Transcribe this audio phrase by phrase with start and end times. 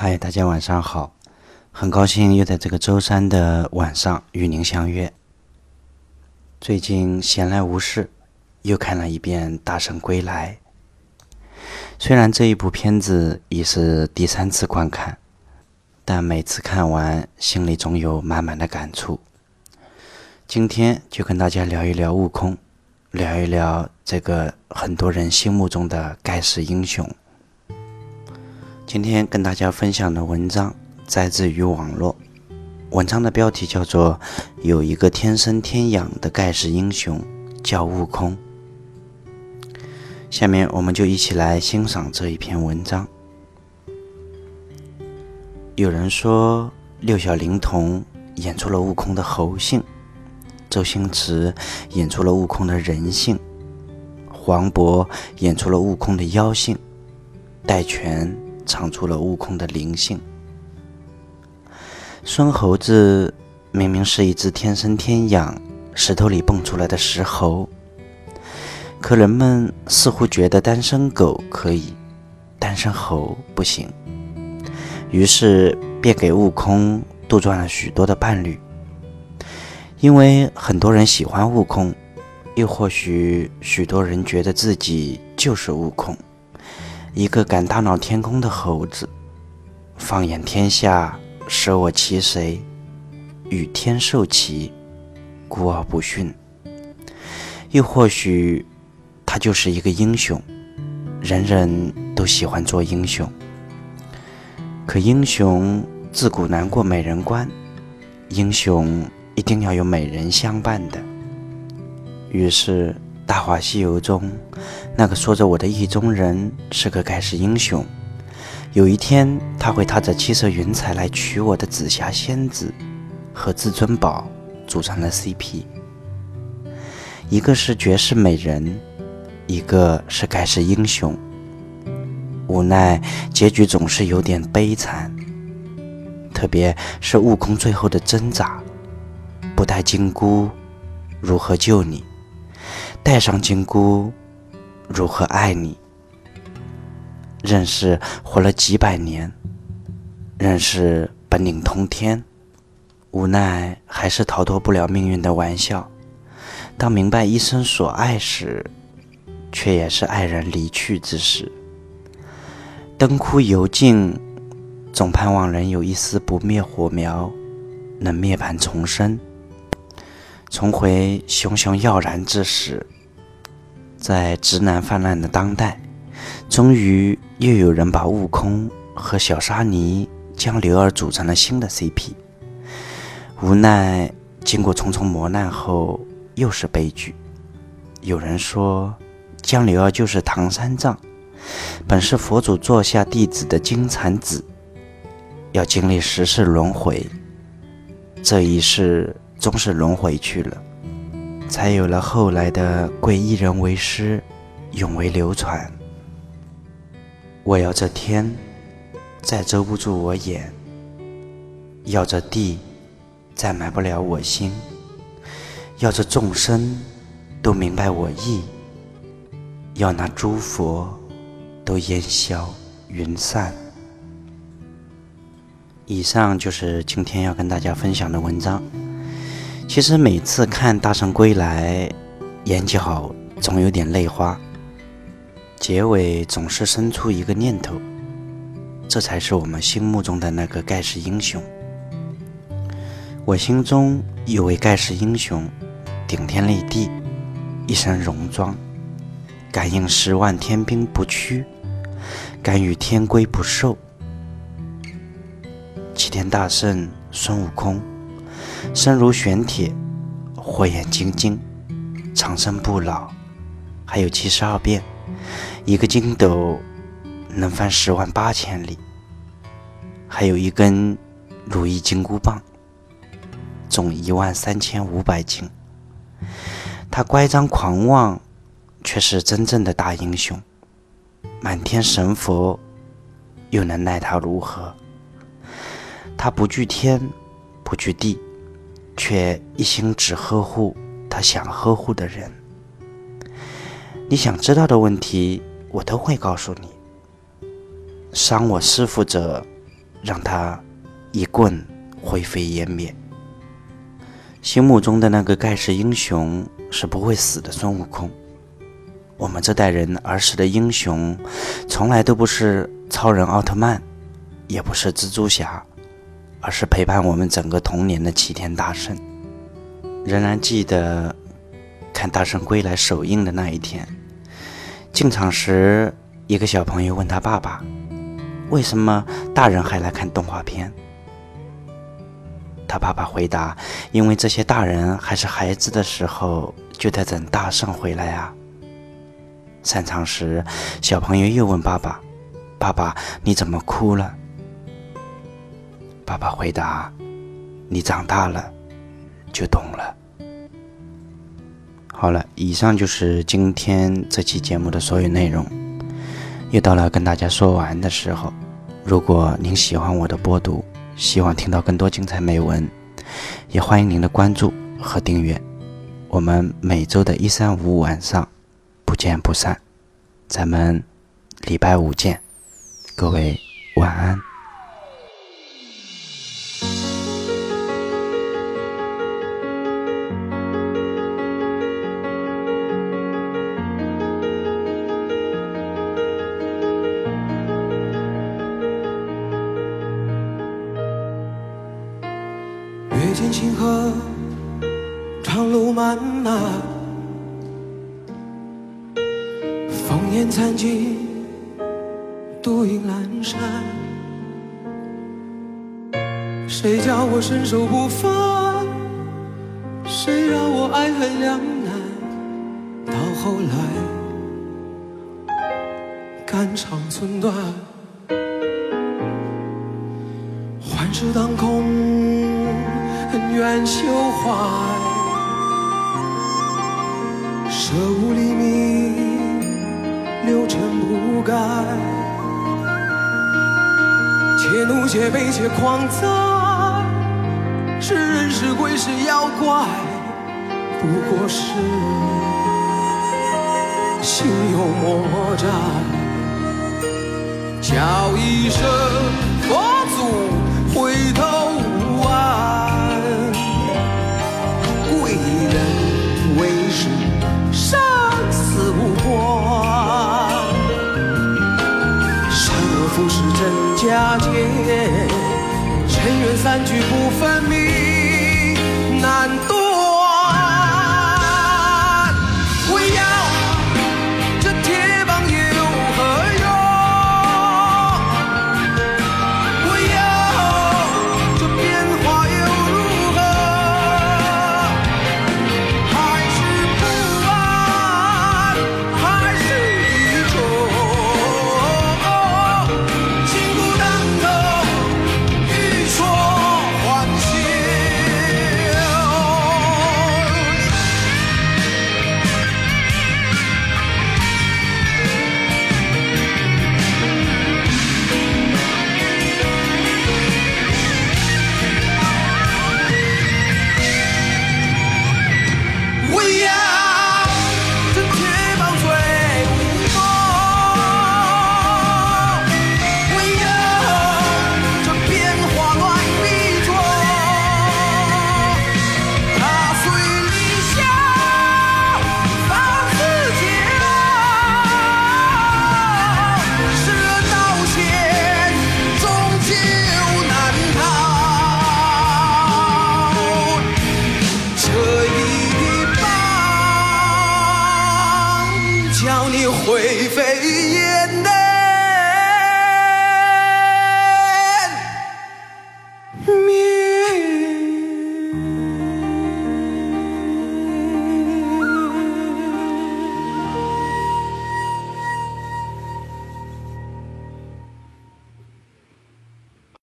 [0.00, 1.12] 嗨，大家晚上好，
[1.72, 5.12] 很高兴又在这个周三的晚上与您相约。
[6.60, 8.08] 最近闲来无事，
[8.62, 10.56] 又看了一遍《大圣归来》。
[11.98, 15.18] 虽然这一部片子已是第三次观看，
[16.04, 19.18] 但每次看完心里总有满满的感触。
[20.46, 22.56] 今天就跟大家聊一聊悟空，
[23.10, 27.04] 聊一聊这个很多人心目中的盖世英雄。
[28.88, 30.74] 今天跟大家分享的文章
[31.06, 32.16] 摘自于网络，
[32.92, 34.18] 文章的标题叫做
[34.62, 37.22] 《有一个天生天养的盖世英雄
[37.62, 38.32] 叫悟空》。
[40.30, 43.06] 下面我们就一起来欣赏这一篇文章。
[45.76, 48.02] 有人说六小龄童
[48.36, 49.82] 演出了悟空的猴性，
[50.70, 51.54] 周星驰
[51.90, 53.38] 演出了悟空的人性，
[54.32, 55.06] 黄渤
[55.40, 56.74] 演出了悟空的妖性，
[57.66, 58.47] 戴荃。
[58.68, 60.20] 唱出了悟空的灵性。
[62.22, 63.32] 孙猴子
[63.72, 65.60] 明明是一只天生天养、
[65.94, 67.66] 石头里蹦出来的石猴，
[69.00, 71.94] 可人们似乎觉得单身狗可以，
[72.58, 73.90] 单身猴不行，
[75.10, 78.60] 于是便给悟空杜撰了许多的伴侣。
[80.00, 81.92] 因为很多人喜欢悟空，
[82.54, 86.16] 又或许许多人觉得自己就是悟空。
[87.14, 89.08] 一个敢大闹天宫的猴子，
[89.96, 92.60] 放眼天下，舍我其谁？
[93.48, 94.72] 与天兽齐，
[95.48, 96.32] 孤傲不驯。
[97.70, 98.64] 又或许，
[99.26, 100.40] 他就是一个英雄，
[101.20, 103.30] 人人都喜欢做英雄。
[104.86, 107.48] 可英雄自古难过美人关，
[108.28, 111.00] 英雄一定要有美人相伴的。
[112.30, 112.94] 于是。
[113.28, 114.22] 《大话西游》中，
[114.96, 117.84] 那个说着我的意中人是个盖世英雄，
[118.72, 122.72] 有一天他会踏着七色云彩来娶我的紫霞仙子，
[123.34, 124.26] 和至尊宝
[124.66, 125.62] 组成了 CP。
[127.28, 128.80] 一个是绝世美人，
[129.46, 131.14] 一个是盖世英雄，
[132.46, 132.98] 无奈
[133.30, 135.14] 结局总是有点悲惨，
[136.32, 138.58] 特别是悟空最后的挣扎，
[139.54, 140.48] 不带金箍，
[141.20, 142.02] 如何救你？
[143.02, 144.12] 戴上金箍，
[144.88, 145.76] 如何爱你？
[147.42, 149.32] 认识活了几百年，
[150.38, 152.22] 认识本领通天，
[153.12, 155.88] 无奈还是逃脱不了命运的玩笑。
[156.76, 158.64] 当明白一生所爱时，
[159.50, 161.50] 却也是爱人离去之时。
[162.98, 164.14] 灯枯油尽，
[164.92, 167.32] 总盼望人有一丝不灭火苗，
[167.98, 169.18] 能涅槃重生。
[170.50, 172.84] 重回熊熊耀然之时，
[173.96, 175.78] 在直男泛滥的当代，
[176.48, 182.12] 终于又有人把悟空和小沙弥江流儿组成了新的 CP。
[183.42, 184.10] 无奈
[184.42, 186.00] 经过重重磨难后，
[186.34, 187.14] 又是悲剧。
[188.00, 188.94] 有人说，
[189.42, 190.98] 江流儿就是唐三藏，
[191.86, 194.42] 本是佛祖座下弟子的金蝉子，
[195.52, 197.06] 要经历十世轮回，
[198.22, 199.14] 这一世。
[199.38, 200.62] 终是轮回去了，
[201.48, 204.22] 才有了后来的“贵一人为师，
[204.72, 205.72] 永为流传”。
[207.44, 208.30] 我要这天
[209.22, 210.52] 再遮不住我眼，
[211.84, 212.58] 要这地
[213.34, 214.52] 再埋不了我心，
[215.78, 216.76] 要这众生
[217.40, 218.42] 都明白我意，
[219.74, 220.92] 要那诸佛
[221.64, 222.52] 都烟消
[222.88, 223.54] 云散。
[225.86, 228.62] 以上就是今天要跟大家分享的文章。
[229.68, 231.86] 其实每次看《大圣归来》，
[232.44, 234.40] 眼角总有点泪花，
[235.60, 237.78] 结尾总是生出一个念头：
[238.88, 241.40] 这才是我们心目中的那个盖世英雄。
[243.26, 245.46] 我心中有位盖世英雄，
[246.06, 246.90] 顶天立地，
[247.66, 248.56] 一身戎装，
[249.52, 251.44] 敢应十万天兵不屈，
[252.42, 253.76] 敢与天规不受。
[255.94, 257.78] 齐天大圣孙悟空。
[258.74, 259.72] 身如玄铁，
[260.36, 261.38] 火眼金睛，
[262.14, 263.10] 长生不老，
[263.84, 264.82] 还有七十二变，
[265.64, 266.58] 一个筋斗
[267.28, 268.78] 能翻十万八千里，
[270.06, 270.96] 还有一根
[271.44, 272.40] 如意金箍棒，
[273.68, 275.48] 重一万三千五百斤。
[276.90, 278.20] 他乖张狂妄，
[278.82, 280.40] 却是真正的大英雄。
[281.40, 282.58] 满天神佛，
[283.50, 284.74] 又能奈他如何？
[286.16, 287.00] 他不惧天，
[287.62, 288.18] 不惧地。
[288.98, 290.76] 却一心只呵护
[291.08, 292.30] 他想呵护的人。
[294.10, 296.68] 你想知道的问题，我都会告诉你。
[298.12, 299.42] 伤我师父者，
[300.02, 300.58] 让他
[301.12, 301.64] 一棍
[302.02, 302.94] 灰飞烟灭。
[304.42, 308.10] 心目中的那个盖世英雄是不会死的孙悟空。
[309.16, 311.16] 我们这代人儿时的英雄，
[311.68, 313.82] 从来都不是超人奥特曼，
[314.46, 315.64] 也不是蜘蛛侠，
[316.40, 318.96] 而是陪伴我们整个童年的齐天大圣。
[320.04, 321.14] 仍然记得
[321.92, 323.86] 看《大圣归来》首映的那一天，
[324.92, 325.92] 进场时，
[326.26, 327.62] 一个小朋友问他爸爸
[328.50, 329.04] ：“为什么
[329.34, 330.72] 大人还来看动画片？”
[332.66, 333.56] 他爸爸回答
[333.92, 338.32] ：“因为这些大人还是孩子的时候，就在等大圣回来啊。”
[339.62, 340.42] 散场时，
[340.80, 342.00] 小朋友又问爸爸
[342.58, 344.14] ：“爸爸，你怎么哭了？”
[346.08, 346.90] 爸爸回答
[347.68, 348.50] ：“你长大了，
[349.30, 349.94] 就懂了。”
[351.92, 355.46] 好了，以上就是今天这期节目的所有内容。
[356.50, 358.32] 又到了跟大家说完的时候。
[358.86, 360.64] 如果您喜欢我的播读，
[360.96, 362.66] 希望听到更多精彩美文，
[363.50, 364.50] 也欢迎您的关注
[364.80, 365.38] 和订阅。
[366.08, 368.26] 我们每周的一三五晚上。
[368.86, 369.60] 不见不散，
[370.26, 370.82] 咱们
[371.42, 372.18] 礼拜五见，
[372.96, 373.38] 各位
[373.76, 374.27] 晚安。
[393.20, 393.90] 见星河，
[395.24, 396.40] 长路漫漫。
[399.88, 400.98] 烽烟残尽，
[402.40, 403.40] 独影阑珊。
[406.46, 408.64] 谁叫我身手不凡？
[409.84, 411.72] 谁让我爱恨两难？
[412.86, 413.56] 到后来，
[416.24, 417.34] 肝肠寸断，
[420.60, 422.07] 幻世当空，
[423.38, 424.32] 恩怨休怀，
[427.48, 429.38] 舍吾黎明。
[430.26, 431.32] 六尘不改，
[434.36, 436.06] 且怒且悲且狂哉，
[437.80, 439.64] 是人是鬼是妖怪，
[440.80, 441.52] 不过是
[444.02, 445.46] 心有魔债。
[447.60, 448.68] 叫一声
[463.76, 464.28] 佳节，
[465.88, 467.87] 尘缘散聚不分明，